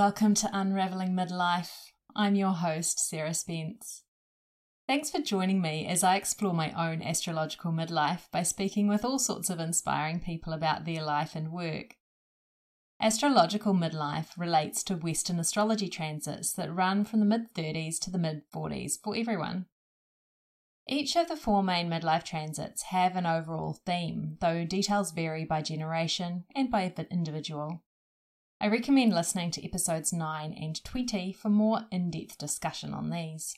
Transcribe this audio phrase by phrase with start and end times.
[0.00, 1.90] Welcome to Unraveling Midlife.
[2.16, 4.04] I'm your host, Sarah Spence.
[4.88, 9.18] Thanks for joining me as I explore my own astrological midlife by speaking with all
[9.18, 11.96] sorts of inspiring people about their life and work.
[12.98, 18.16] Astrological midlife relates to Western astrology transits that run from the mid 30s to the
[18.16, 19.66] mid 40s for everyone.
[20.88, 25.60] Each of the four main midlife transits have an overall theme, though details vary by
[25.60, 27.82] generation and by individual.
[28.62, 33.54] I recommend listening to episodes 9 and 20 for more in depth discussion on these.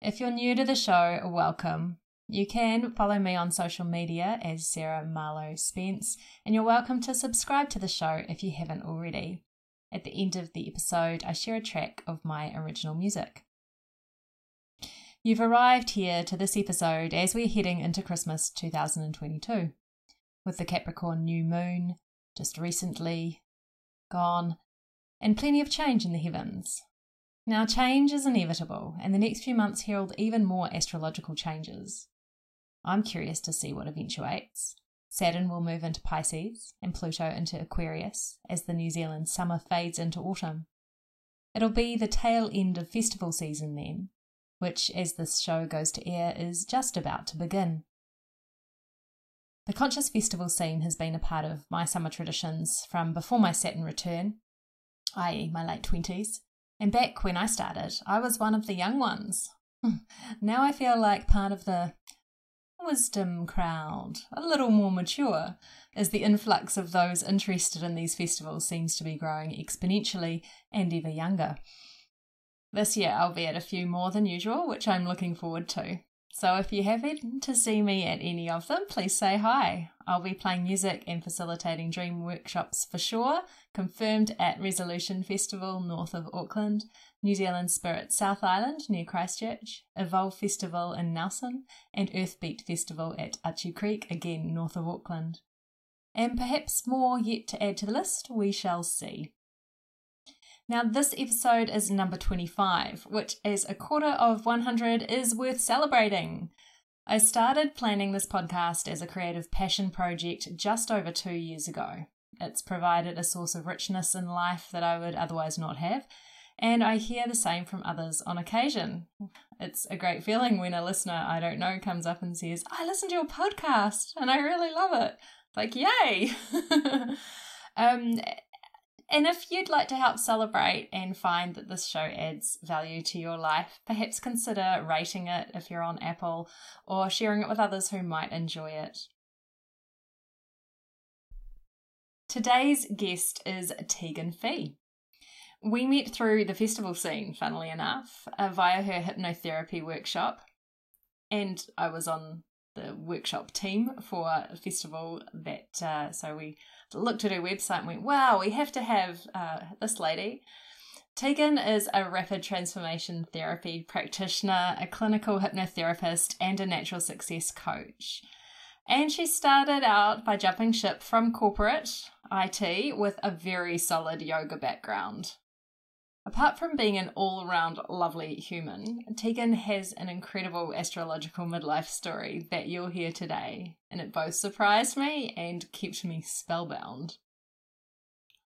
[0.00, 1.96] If you're new to the show, welcome.
[2.28, 6.16] You can follow me on social media as Sarah Marlowe Spence,
[6.46, 9.42] and you're welcome to subscribe to the show if you haven't already.
[9.90, 13.42] At the end of the episode, I share a track of my original music.
[15.24, 19.72] You've arrived here to this episode as we're heading into Christmas 2022,
[20.46, 21.96] with the Capricorn new moon
[22.36, 23.40] just recently
[24.14, 24.56] gone,
[25.20, 26.80] and plenty of change in the heavens.
[27.46, 32.06] Now, change is inevitable, and the next few months herald even more astrological changes.
[32.84, 34.76] I'm curious to see what eventuates.
[35.08, 39.98] Saturn will move into Pisces and Pluto into Aquarius as the New Zealand summer fades
[39.98, 40.66] into autumn.
[41.54, 44.10] It'll be the tail end of festival season then,
[44.60, 47.82] which, as this show goes to air, is just about to begin.
[49.66, 53.52] The conscious festival scene has been a part of my summer traditions from before my
[53.52, 54.34] Saturn return,
[55.16, 56.40] i.e., my late 20s,
[56.78, 59.48] and back when I started, I was one of the young ones.
[59.82, 59.96] Hmm.
[60.40, 61.94] now I feel like part of the
[62.84, 65.56] wisdom crowd, a little more mature,
[65.96, 70.42] as the influx of those interested in these festivals seems to be growing exponentially
[70.72, 71.56] and ever younger.
[72.70, 76.00] This year I'll be at a few more than usual, which I'm looking forward to.
[76.36, 79.92] So if you happen to see me at any of them, please say hi.
[80.04, 86.12] I'll be playing music and facilitating dream workshops for sure, confirmed at Resolution Festival north
[86.12, 86.86] of Auckland,
[87.22, 93.38] New Zealand Spirit South Island near Christchurch, Evolve Festival in Nelson, and Earthbeat Festival at
[93.46, 95.40] Achu Creek, again north of Auckland.
[96.16, 99.32] And perhaps more yet to add to the list, we shall see.
[100.66, 106.48] Now, this episode is number 25, which, as a quarter of 100, is worth celebrating.
[107.06, 112.06] I started planning this podcast as a creative passion project just over two years ago.
[112.40, 116.06] It's provided a source of richness in life that I would otherwise not have,
[116.58, 119.06] and I hear the same from others on occasion.
[119.60, 122.86] It's a great feeling when a listener I don't know comes up and says, I
[122.86, 125.16] listen to your podcast and I really love it.
[125.54, 126.32] Like, yay!
[127.76, 128.18] um,
[129.14, 133.18] and if you'd like to help celebrate and find that this show adds value to
[133.20, 136.50] your life, perhaps consider rating it if you're on Apple
[136.84, 138.98] or sharing it with others who might enjoy it.
[142.28, 144.78] Today's guest is Tegan Fee.
[145.62, 150.40] We met through the festival scene, funnily enough, uh, via her hypnotherapy workshop.
[151.30, 152.42] And I was on
[152.74, 156.58] the workshop team for a festival that, uh, so we
[156.94, 160.42] looked at her website and went, wow, we have to have uh, this lady.
[161.14, 168.22] Tegan is a rapid transformation therapy practitioner, a clinical hypnotherapist, and a natural success coach.
[168.88, 174.56] And she started out by jumping ship from corporate IT with a very solid yoga
[174.56, 175.34] background.
[176.26, 182.48] Apart from being an all around lovely human, Tegan has an incredible astrological midlife story
[182.50, 187.18] that you'll hear today, and it both surprised me and kept me spellbound.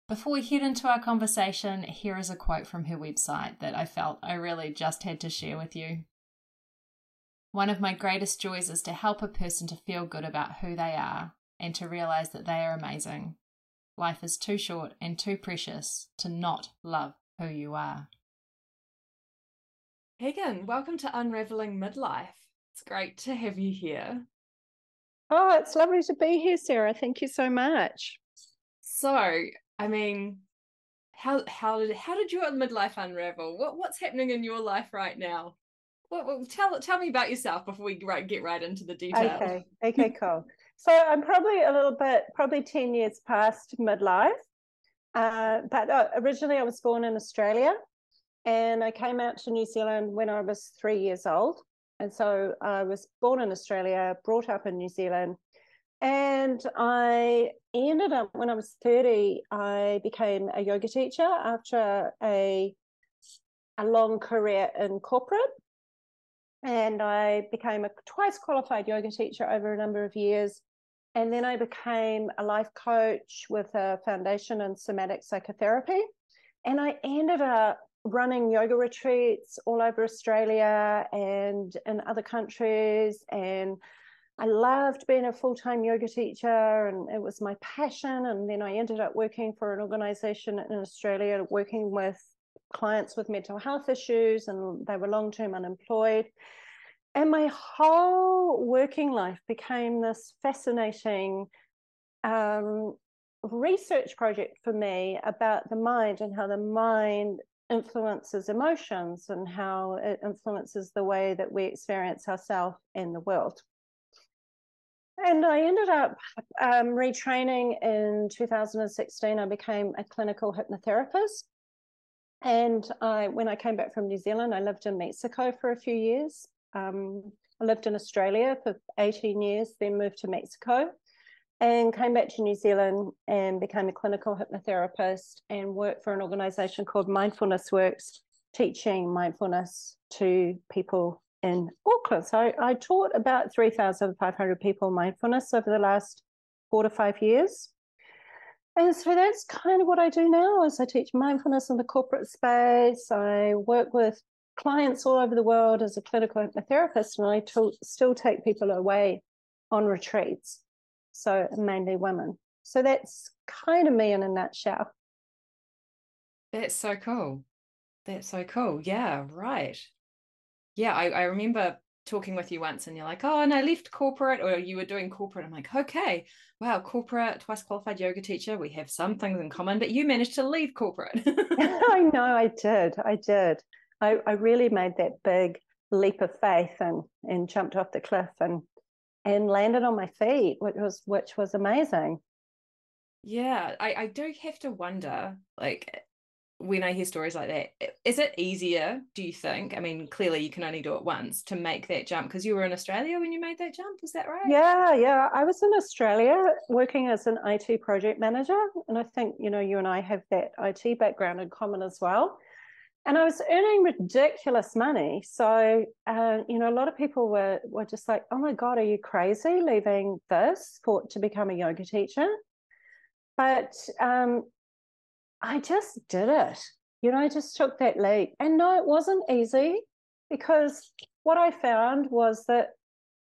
[0.08, 3.86] Before we head into our conversation, here is a quote from her website that I
[3.86, 6.03] felt I really just had to share with you.
[7.52, 10.76] One of my greatest joys is to help a person to feel good about who
[10.76, 13.38] they are and to realize that they are amazing.
[13.97, 18.08] Life is too short and too precious to not love who you are.
[20.20, 22.28] Tegan, welcome to Unraveling Midlife.
[22.73, 24.22] It's great to have you here.
[25.29, 26.93] Oh, it's lovely to be here, Sarah.
[26.93, 28.20] Thank you so much.
[28.82, 29.41] So,
[29.79, 30.37] I mean,
[31.11, 33.58] how how did how did your midlife unravel?
[33.58, 35.55] What what's happening in your life right now?
[36.09, 39.35] Well, what tell tell me about yourself before we get right into the detail.
[39.35, 39.66] Okay.
[39.84, 40.16] Okay.
[40.17, 40.46] Cool.
[40.78, 44.31] so I'm probably a little bit, probably ten years past midlife.
[45.16, 47.73] Uh, but uh, originally, I was born in Australia
[48.46, 51.62] and I came out to New Zealand when I was three years old.
[52.00, 55.38] And so I was born in Australia, brought up in New Zealand.
[56.02, 62.76] And I ended up, when I was 30, I became a yoga teacher after a,
[63.78, 65.40] a long career in corporate.
[66.64, 70.62] And I became a twice qualified yoga teacher over a number of years.
[71.16, 76.02] And then I became a life coach with a foundation in somatic psychotherapy.
[76.66, 83.23] and I ended up running yoga retreats all over Australia and in other countries.
[83.32, 83.78] And
[84.38, 88.26] I loved being a full time yoga teacher, and it was my passion.
[88.26, 92.22] And then I ended up working for an organization in Australia, working with
[92.73, 96.26] clients with mental health issues, and they were long term unemployed.
[97.16, 101.47] And my whole working life became this fascinating
[102.26, 102.96] um,
[103.41, 107.40] research project for me about the mind and how the mind
[107.70, 113.62] influences emotions and how it influences the way that we experience ourselves and the world.
[115.17, 116.17] And I ended up
[116.62, 119.40] um, retraining in 2016.
[119.40, 121.46] I became a clinical hypnotherapist.
[122.41, 125.79] And I, when I came back from New Zealand, I lived in Mexico for a
[125.79, 126.47] few years.
[126.76, 127.32] Um,
[127.62, 130.92] I lived in Australia for 18 years, then moved to Mexico
[131.62, 136.22] and came back to New Zealand and became a clinical hypnotherapist and worked for an
[136.22, 138.22] organization called Mindfulness Works,
[138.54, 142.26] teaching mindfulness to people in Auckland.
[142.26, 146.24] So I, I taught about 3,500 people mindfulness over the last
[146.70, 147.70] four to five years.
[148.78, 151.86] And so that's kind of what I do now is I teach mindfulness in the
[151.86, 153.10] corporate space.
[153.10, 154.22] I work with
[154.55, 158.72] clients all over the world as a clinical hypnotherapist, and I t- still take people
[158.72, 159.22] away
[159.72, 160.61] on retreats
[161.16, 162.37] so mainly women.
[162.63, 164.91] So that's kind of me in a nutshell.
[166.52, 167.43] That's so cool.
[168.05, 168.81] That's so cool.
[168.81, 169.79] Yeah, right.
[170.75, 173.91] Yeah, I, I remember talking with you once and you're like, oh, and I left
[173.91, 175.46] corporate, or you were doing corporate.
[175.46, 176.25] I'm like, okay,
[176.59, 178.57] wow, corporate, twice qualified yoga teacher.
[178.57, 181.23] We have some things in common, but you managed to leave corporate.
[181.25, 182.96] I know I did.
[183.03, 183.63] I did.
[184.02, 185.59] I, I really made that big
[185.92, 188.62] leap of faith and and jumped off the cliff and
[189.24, 192.20] and landed on my feet, which was which was amazing.
[193.24, 196.03] Yeah, I, I do have to wonder, like
[196.59, 199.76] when I hear stories like that, is it easier, do you think?
[199.76, 202.56] I mean, clearly you can only do it once to make that jump because you
[202.56, 204.46] were in Australia when you made that jump, is that right?
[204.48, 205.30] Yeah, yeah.
[205.34, 208.68] I was in Australia working as an IT project manager.
[208.88, 211.98] And I think, you know, you and I have that IT background in common as
[212.00, 212.38] well
[213.05, 215.23] and I was earning ridiculous money.
[215.25, 218.78] So, uh, you know, a lot of people were were just like, "Oh my god,
[218.78, 222.28] are you crazy leaving this for to become a yoga teacher?"
[223.37, 224.43] But um,
[225.41, 226.59] I just did it.
[227.02, 229.81] You know, I just took that leap, and no, it wasn't easy
[230.29, 230.91] because
[231.23, 232.69] what I found was that,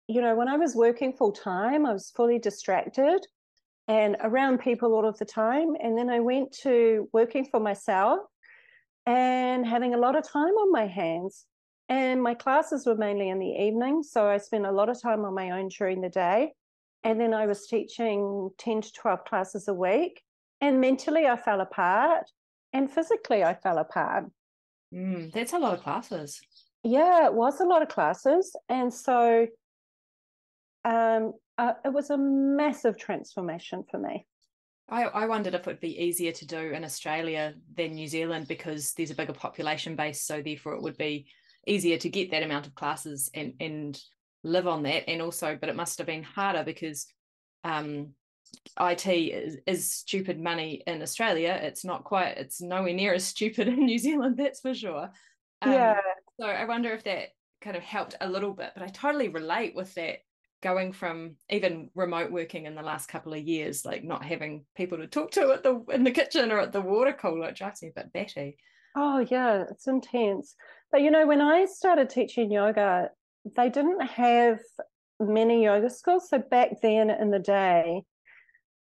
[0.08, 3.20] you know, when I was working full time, I was fully distracted
[3.88, 8.22] and around people all of the time, and then I went to working for myself
[9.06, 11.46] and having a lot of time on my hands.
[11.88, 14.02] And my classes were mainly in the evening.
[14.02, 16.54] So I spent a lot of time on my own during the day.
[17.04, 20.24] And then I was teaching 10 to 12 classes a week.
[20.62, 22.24] And mentally, I fell apart.
[22.74, 24.26] And physically, I fell apart.
[24.94, 26.42] Mm, that's a lot of classes.
[26.84, 28.56] Yeah, it was a lot of classes.
[28.68, 29.48] And so
[30.84, 34.26] um, uh, it was a massive transformation for me.
[34.88, 38.48] I, I wondered if it would be easier to do in Australia than New Zealand
[38.48, 41.28] because there's a bigger population base, so therefore it would be
[41.66, 44.00] easier to get that amount of classes and and
[44.44, 45.10] live on that.
[45.10, 47.08] And also, but it must have been harder because
[47.64, 48.12] um,
[48.80, 51.60] IT is, is stupid money in Australia.
[51.62, 52.38] It's not quite.
[52.38, 54.38] It's nowhere near as stupid in New Zealand.
[54.38, 55.10] That's for sure.
[55.62, 56.00] Um, yeah.
[56.40, 57.30] So I wonder if that
[57.62, 58.72] kind of helped a little bit.
[58.76, 60.20] But I totally relate with that
[60.66, 64.98] going from even remote working in the last couple of years, like not having people
[64.98, 67.84] to talk to at the in the kitchen or at the water cooler, it drives
[67.84, 68.58] me a bit batty.
[68.98, 70.56] Oh yeah, it's intense.
[70.92, 73.12] But you know, when I started teaching yoga,
[73.56, 74.58] they didn't have
[75.20, 76.30] many yoga schools.
[76.30, 78.02] So back then in the day,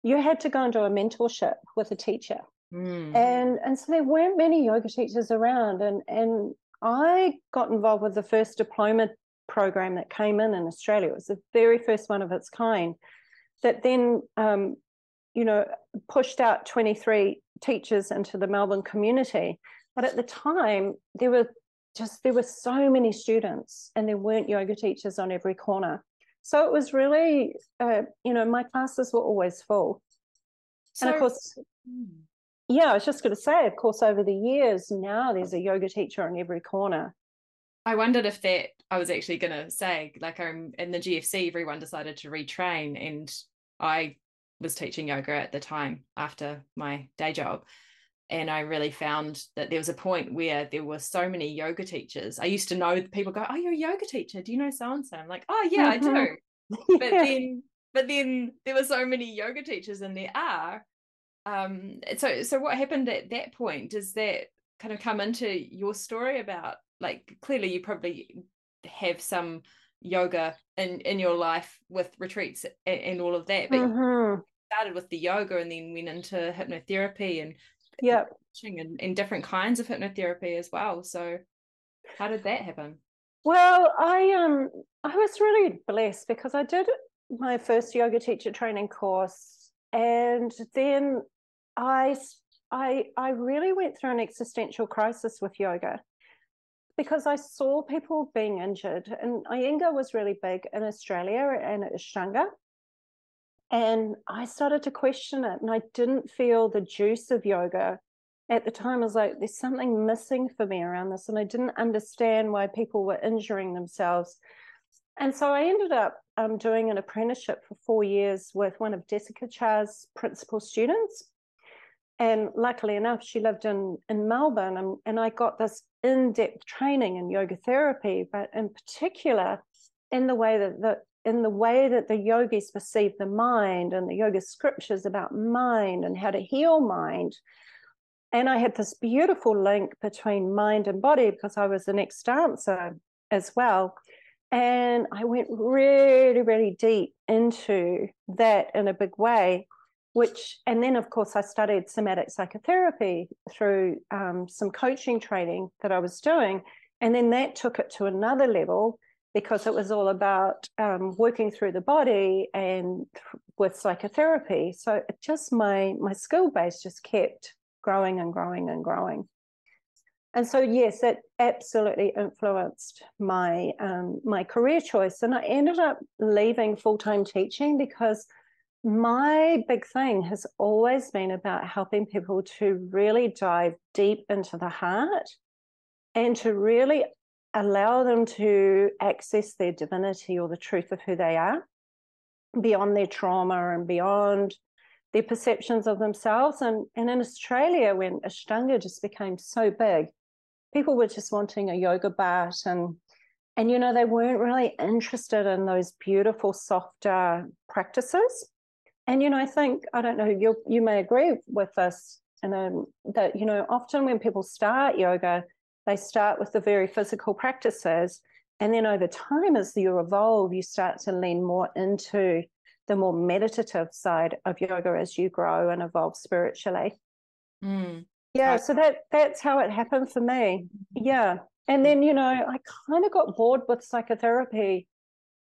[0.03, 2.39] you had to go and do a mentorship with a teacher.
[2.73, 3.13] Mm.
[3.13, 5.81] And and so there weren't many yoga teachers around.
[5.81, 9.09] And and I got involved with the first diploma
[9.47, 11.09] program that came in in Australia.
[11.09, 12.95] It was the very first one of its kind
[13.61, 14.75] that then, um,
[15.33, 15.65] you know,
[16.09, 19.59] pushed out 23 teachers into the Melbourne community.
[19.95, 21.49] But at the time, there were
[21.95, 26.03] just there were so many students, and there weren't yoga teachers on every corner.
[26.41, 30.01] So it was really, uh, you know, my classes were always full.
[30.93, 31.57] So, and of course,
[31.87, 32.03] hmm.
[32.67, 35.59] yeah, I was just going to say, of course, over the years, now there's a
[35.59, 37.15] yoga teacher on every corner.
[37.85, 41.47] I wondered if that I was actually going to say, like, I'm in the GFC,
[41.47, 43.33] everyone decided to retrain, and
[43.79, 44.17] I
[44.59, 47.65] was teaching yoga at the time after my day job.
[48.29, 51.83] And I really found that there was a point where there were so many yoga
[51.83, 52.39] teachers.
[52.39, 54.41] I used to know people go, Oh, you're a yoga teacher.
[54.41, 55.17] Do you know so and so?
[55.17, 56.09] I'm like, Oh, yeah, mm-hmm.
[56.09, 56.35] I do.
[56.99, 57.63] But then,
[57.93, 60.83] but then there were so many yoga teachers, and there are,
[61.45, 64.45] um so so what happened at that point does that
[64.79, 68.43] kind of come into your story about like clearly you probably
[68.85, 69.61] have some
[70.01, 74.41] yoga in in your life with retreats and, and all of that but mm-hmm.
[74.71, 77.55] started with the yoga and then went into hypnotherapy and
[78.01, 78.25] yeah
[78.63, 81.37] and, and different kinds of hypnotherapy as well so
[82.17, 82.97] how did that happen?
[83.45, 84.69] Well i um
[85.03, 86.87] i was really blessed because i did
[87.29, 91.21] my first yoga teacher training course and then
[91.75, 92.15] i
[92.71, 95.99] i i really went through an existential crisis with yoga
[96.97, 99.13] because I saw people being injured.
[99.21, 102.45] And Iyengar was really big in Australia and Ashtanga.
[103.71, 107.99] And I started to question it, and I didn't feel the juice of yoga
[108.49, 108.99] at the time.
[108.99, 111.29] I was like, there's something missing for me around this.
[111.29, 114.37] And I didn't understand why people were injuring themselves.
[115.17, 119.07] And so I ended up um, doing an apprenticeship for four years with one of
[119.07, 121.23] Desikachar's principal students
[122.19, 127.17] and luckily enough she lived in in melbourne and, and i got this in-depth training
[127.17, 129.61] in yoga therapy but in particular
[130.11, 134.09] in the way that the in the way that the yogis perceive the mind and
[134.09, 137.35] the yoga scriptures about mind and how to heal mind.
[138.31, 142.97] And i had this beautiful link between mind and body because i was an ex-dancer
[143.31, 143.95] as well.
[144.51, 149.67] And i went really really deep into that in a big way
[150.13, 155.91] which and then of course i studied somatic psychotherapy through um, some coaching training that
[155.91, 156.61] i was doing
[157.01, 158.97] and then that took it to another level
[159.33, 163.05] because it was all about um, working through the body and
[163.57, 164.73] with psychotherapy.
[164.77, 169.27] So it just my my skill base just kept growing and growing and growing.
[170.35, 175.99] And so yes it absolutely influenced my um, my career choice and i ended up
[176.19, 178.25] leaving full-time teaching because
[178.83, 184.69] my big thing has always been about helping people to really dive deep into the
[184.69, 185.29] heart
[186.15, 187.05] and to really
[187.53, 191.65] allow them to access their divinity or the truth of who they are
[192.59, 194.55] beyond their trauma and beyond
[195.13, 196.61] their perceptions of themselves.
[196.61, 200.07] And, and in Australia, when Ashtanga just became so big,
[200.73, 202.95] people were just wanting a yoga mat and
[203.55, 208.49] and you know they weren't really interested in those beautiful softer practices
[209.07, 212.53] and you know i think i don't know you you may agree with this and
[212.53, 215.43] um, that you know often when people start yoga
[215.85, 218.21] they start with the very physical practices
[218.59, 222.43] and then over time as you evolve you start to lean more into
[222.87, 226.93] the more meditative side of yoga as you grow and evolve spiritually.
[227.63, 228.05] Mm.
[228.33, 230.65] yeah so that that's how it happened for me.
[230.93, 231.37] Yeah.
[231.69, 232.57] And then you know i
[232.87, 234.85] kind of got bored with psychotherapy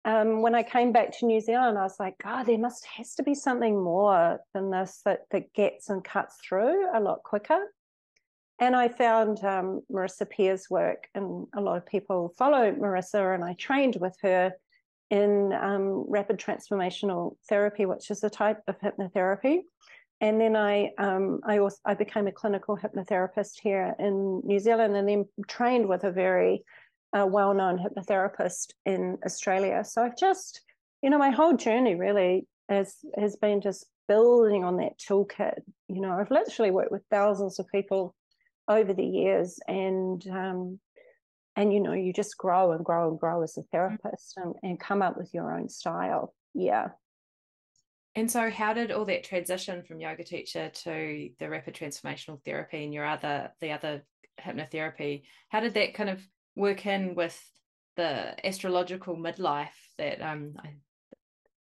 [0.09, 3.15] um, when I came back to New Zealand, I was like, God, there must has
[3.17, 7.61] to be something more than this that that gets and cuts through a lot quicker.
[8.59, 13.45] And I found um, Marissa Peer's work, and a lot of people follow Marissa, and
[13.45, 14.55] I trained with her
[15.11, 19.61] in um, rapid transformational therapy, which is a type of hypnotherapy.
[20.23, 24.97] And then I um, I also I became a clinical hypnotherapist here in New Zealand,
[24.97, 26.65] and then trained with a very
[27.15, 29.85] a well-known hypnotherapist in Australia.
[29.85, 30.61] So I've just,
[31.03, 35.61] you know, my whole journey really has has been just building on that toolkit.
[35.89, 38.15] You know, I've literally worked with thousands of people
[38.69, 40.81] over the years, and um,
[41.57, 44.81] and you know, you just grow and grow and grow as a therapist and, and
[44.81, 46.35] come up with your own style.
[46.55, 46.89] Yeah.
[48.15, 52.85] And so, how did all that transition from yoga teacher to the rapid transformational therapy
[52.85, 54.03] and your other the other
[54.41, 55.23] hypnotherapy?
[55.51, 56.27] How did that kind of
[56.59, 57.41] work in with
[57.97, 60.75] the astrological midlife that um I...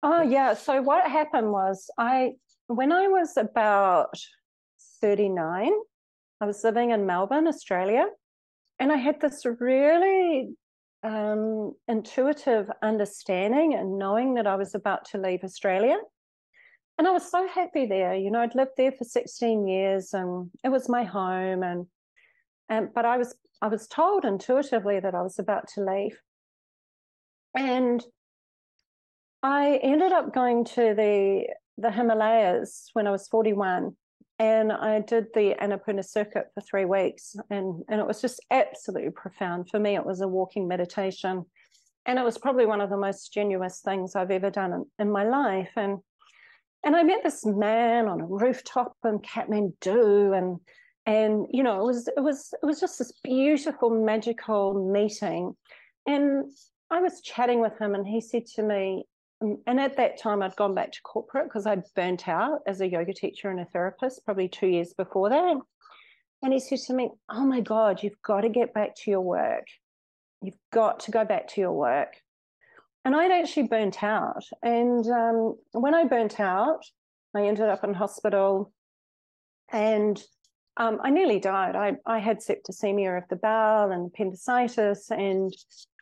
[0.03, 2.33] oh yeah so what happened was i
[2.69, 4.17] when i was about
[5.01, 5.73] 39
[6.41, 8.07] i was living in melbourne australia
[8.79, 10.49] and i had this really
[11.03, 15.99] um, intuitive understanding and knowing that i was about to leave australia.
[16.99, 20.51] And i was so happy there you know i'd lived there for 16 years and
[20.65, 21.87] it was my home and
[22.69, 26.19] and but i was I was told intuitively that I was about to leave.
[27.55, 28.05] And
[29.43, 31.47] I ended up going to the
[31.79, 33.95] the Himalayas when I was 41
[34.39, 39.11] and I did the Annapurna circuit for three weeks and and it was just absolutely
[39.11, 41.45] profound for me it was a walking meditation
[42.07, 45.13] and it was probably one of the most strenuous things I've ever done in, in
[45.13, 45.99] my life and
[46.83, 50.59] and I met this man on a rooftop in Kathmandu and
[51.07, 55.55] and you know it was it was it was just this beautiful magical meeting
[56.07, 56.51] and
[56.91, 59.05] i was chatting with him and he said to me
[59.43, 62.81] um, and at that time, I'd gone back to corporate because I'd burnt out as
[62.81, 65.57] a yoga teacher and a therapist probably two years before that.
[66.43, 69.21] And he said to me, Oh my God, you've got to get back to your
[69.21, 69.67] work.
[70.43, 72.15] You've got to go back to your work.
[73.05, 74.45] And I'd actually burnt out.
[74.63, 76.85] And um, when I burnt out,
[77.35, 78.73] I ended up in hospital
[79.71, 80.23] and
[80.77, 81.75] um, I nearly died.
[81.75, 85.53] I, I had septicemia of the bowel and appendicitis, and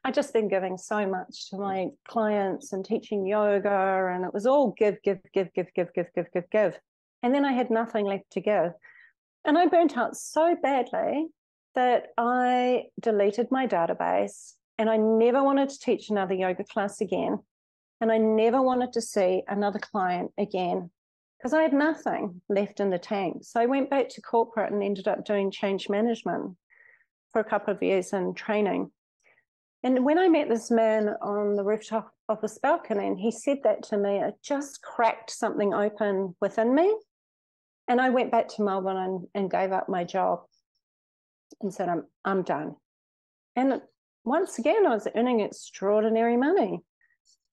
[0.05, 4.47] I'd just been giving so much to my clients and teaching yoga, and it was
[4.47, 6.79] all give, give, give, give, give, give, give, give, give.
[7.23, 8.73] And then I had nothing left to give.
[9.45, 11.29] And I burnt out so badly
[11.75, 17.39] that I deleted my database and I never wanted to teach another yoga class again.
[18.01, 20.91] And I never wanted to see another client again
[21.45, 23.45] because I had nothing left in the tank.
[23.45, 26.57] So I went back to corporate and ended up doing change management
[27.33, 28.91] for a couple of years and training.
[29.83, 33.59] And when I met this man on the rooftop of this balcony, and he said
[33.65, 36.97] that to me, it just cracked something open within me.
[37.89, 40.45] And I went back to Melbourne and, and gave up my job
[41.61, 42.75] and said, I'm, I'm done.
[43.55, 43.83] And
[44.25, 46.81] once again, I was earning extraordinary money.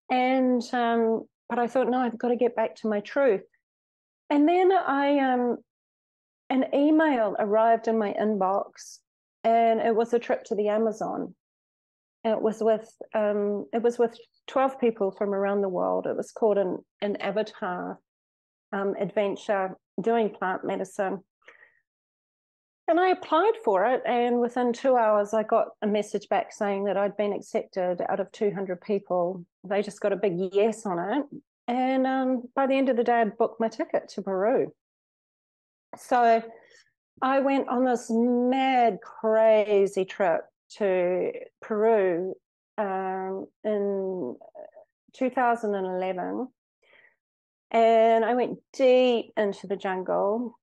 [0.09, 3.41] And, um, but I thought, no, I've got to get back to my truth.
[4.31, 5.57] And then I, um,
[6.49, 8.99] an email arrived in my inbox
[9.43, 11.35] and it was a trip to the Amazon.
[12.23, 16.07] It was with, um, it was with 12 people from around the world.
[16.07, 17.99] It was called an, an avatar
[18.71, 21.19] um, adventure doing plant medicine.
[22.87, 26.85] And I applied for it, and within two hours, I got a message back saying
[26.85, 29.45] that I'd been accepted out of 200 people.
[29.63, 31.25] They just got a big yes on it.
[31.71, 34.73] And um, by the end of the day, I'd booked my ticket to Peru.
[35.97, 36.43] So
[37.21, 40.41] I went on this mad, crazy trip
[40.77, 41.31] to
[41.61, 42.33] Peru
[42.77, 44.35] um, in
[45.13, 46.49] 2011
[47.71, 50.59] and I went deep into the jungle,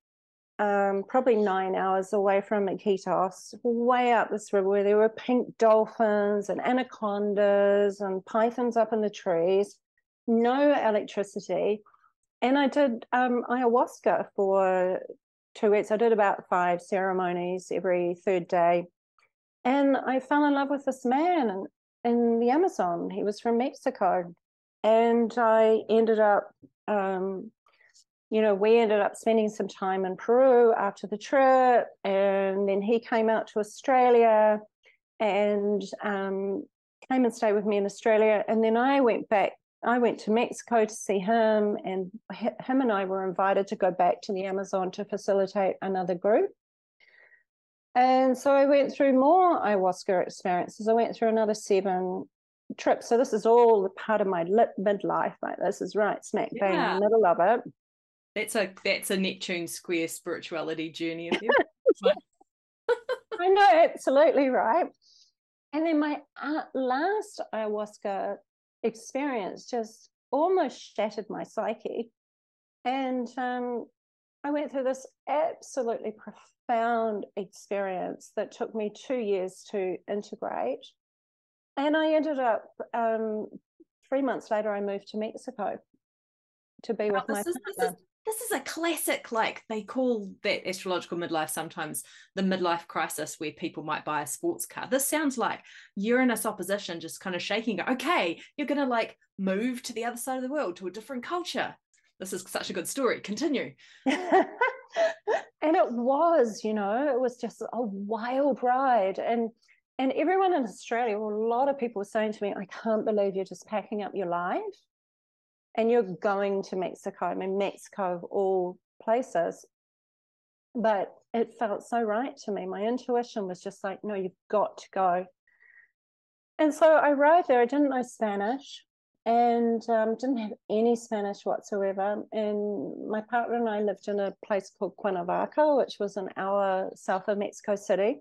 [0.59, 5.57] um, probably nine hours away from Iquitos, way up this river where there were pink
[5.57, 9.79] dolphins and anacondas and pythons up in the trees,
[10.29, 11.83] no electricity.
[12.41, 15.01] And I did um, ayahuasca for
[15.55, 15.91] two weeks.
[15.91, 18.87] I did about five ceremonies every third day.
[19.65, 21.67] And I fell in love with this man in,
[22.05, 23.11] in the Amazon.
[23.11, 24.35] He was from Mexico.
[24.85, 26.53] And I ended up
[26.87, 27.51] um,
[28.31, 32.83] you know, we ended up spending some time in Peru after the trip, and then
[32.83, 34.61] he came out to Australia
[35.19, 36.65] and um,
[37.11, 38.45] came and stayed with me in Australia.
[38.47, 39.53] And then I went back.
[39.85, 43.91] I went to Mexico to see him, and him and I were invited to go
[43.91, 46.51] back to the Amazon to facilitate another group.
[47.95, 50.89] And so I went through more ayahuasca experiences.
[50.89, 52.29] I went through another seven
[52.77, 53.09] trips.
[53.09, 55.35] So this is all part of my lit midlife.
[55.43, 56.95] Like this is right smack bang yeah.
[56.95, 57.61] in the middle of it.
[58.35, 61.31] That's a that's a Neptune square spirituality journey.
[63.41, 64.87] I know, absolutely right.
[65.73, 68.37] And then my uh, last ayahuasca
[68.83, 72.11] experience just almost shattered my psyche.
[72.85, 73.87] And um,
[74.45, 80.87] I went through this absolutely profound experience that took me two years to integrate.
[81.77, 83.47] And I ended up um,
[84.09, 84.73] three months later.
[84.73, 85.79] I moved to Mexico
[86.85, 87.41] to be with my.
[87.41, 87.95] Is, this, is,
[88.29, 89.33] this is a classic.
[89.33, 94.27] Like they call that astrological midlife sometimes the midlife crisis, where people might buy a
[94.27, 94.87] sports car.
[94.91, 95.65] This sounds like
[95.97, 97.81] Uranus opposition, just kind of shaking.
[97.81, 101.25] Okay, you're gonna like move to the other side of the world to a different
[101.25, 101.75] culture.
[102.21, 103.21] This is such a good story.
[103.21, 103.73] Continue.
[104.07, 104.47] and
[105.63, 109.51] it was, you know, it was just a wild ride and
[110.01, 113.05] and everyone in Australia, well, a lot of people were saying to me, I can't
[113.05, 114.63] believe you're just packing up your life
[115.79, 117.27] and you're going to Mexico.
[117.27, 119.65] I mean, Mexico of all places.
[120.75, 122.67] But it felt so right to me.
[122.67, 125.25] My intuition was just like, no, you've got to go.
[126.59, 127.61] And so I arrived there.
[127.61, 128.85] I didn't know Spanish
[129.25, 132.25] and um, didn't have any Spanish whatsoever.
[132.33, 136.91] And my partner and I lived in a place called Cuernavaca, which was an hour
[136.97, 138.21] south of Mexico City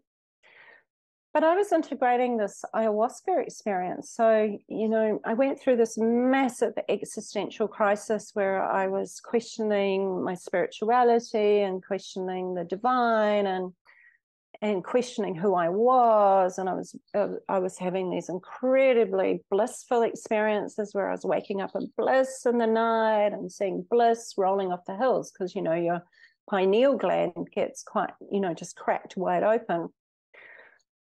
[1.38, 4.10] but I was integrating this ayahuasca experience.
[4.10, 10.34] So, you know, I went through this massive existential crisis where I was questioning my
[10.34, 13.72] spirituality and questioning the divine and
[14.64, 20.02] and questioning who I was and I was uh, I was having these incredibly blissful
[20.02, 24.72] experiences where I was waking up in bliss in the night and seeing bliss rolling
[24.72, 26.02] off the hills because you know your
[26.50, 29.90] pineal gland gets quite you know just cracked wide open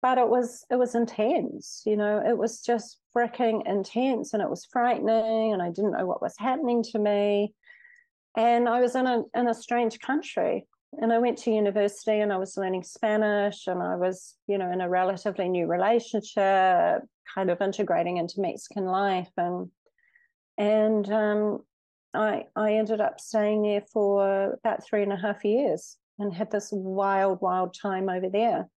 [0.02, 4.50] but it was it was intense you know it was just freaking intense and it
[4.50, 7.54] was frightening and i didn't know what was happening to me
[8.36, 10.66] and i was in a in a strange country
[11.02, 14.72] and i went to university and i was learning spanish and i was you know
[14.72, 17.02] in a relatively new relationship
[17.34, 19.70] kind of integrating into mexican life and
[20.58, 21.60] and um,
[22.14, 26.52] I I ended up staying there for about three and a half years and had
[26.52, 28.70] this wild, wild time over there.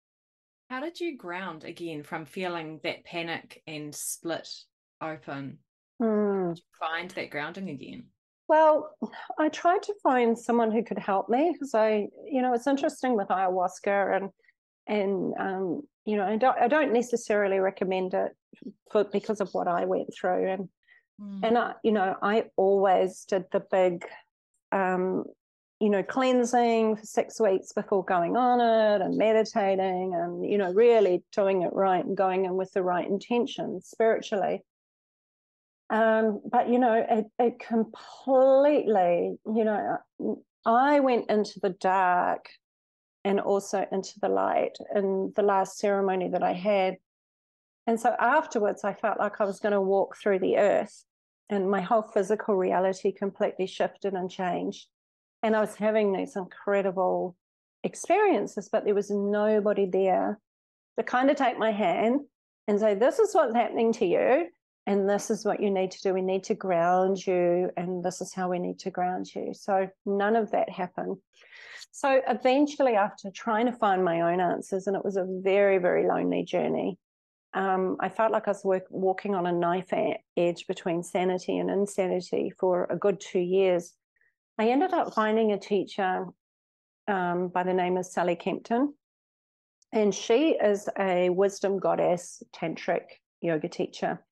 [0.75, 4.49] How did you ground again from feeling that panic and split
[5.01, 5.59] open?
[6.03, 6.59] Mm.
[6.81, 8.07] find that grounding again?
[8.49, 8.91] Well,
[9.39, 13.15] I tried to find someone who could help me because I, you know, it's interesting
[13.15, 14.31] with ayahuasca and
[14.89, 18.33] and um, you know, I don't I don't necessarily recommend it
[18.91, 20.69] for because of what I went through and
[21.21, 21.47] mm.
[21.47, 24.05] and I, you know, I always did the big
[24.73, 25.23] um,
[25.81, 30.73] you know, cleansing for six weeks before going on it and meditating and, you know,
[30.73, 34.63] really doing it right and going in with the right intention spiritually.
[35.91, 39.99] Um, but, you know, it, it completely, you know,
[40.65, 42.49] I went into the dark
[43.25, 46.97] and also into the light in the last ceremony that I had.
[47.87, 51.05] And so afterwards, I felt like I was going to walk through the earth
[51.51, 54.87] and my whole physical reality completely shifted and changed
[55.45, 57.37] and I was having these incredible
[57.85, 60.41] experiences, but there was nobody there
[60.99, 62.23] to kind of take my hand
[62.67, 64.47] and say, This is what's happening to you.
[64.87, 66.15] And this is what you need to do.
[66.15, 67.71] We need to ground you.
[67.77, 69.53] And this is how we need to ground you.
[69.55, 71.19] So none of that happened.
[71.91, 76.07] So eventually, after trying to find my own answers, and it was a very, very
[76.07, 76.99] lonely journey,
[77.53, 79.93] um, I felt like I was work, walking on a knife
[80.37, 83.93] edge between sanity and insanity for a good two years.
[84.59, 86.27] I ended up finding a teacher
[87.09, 88.95] um, by the name of Sally Kempton.
[89.93, 93.05] And she is a wisdom goddess tantric
[93.41, 94.25] yoga teacher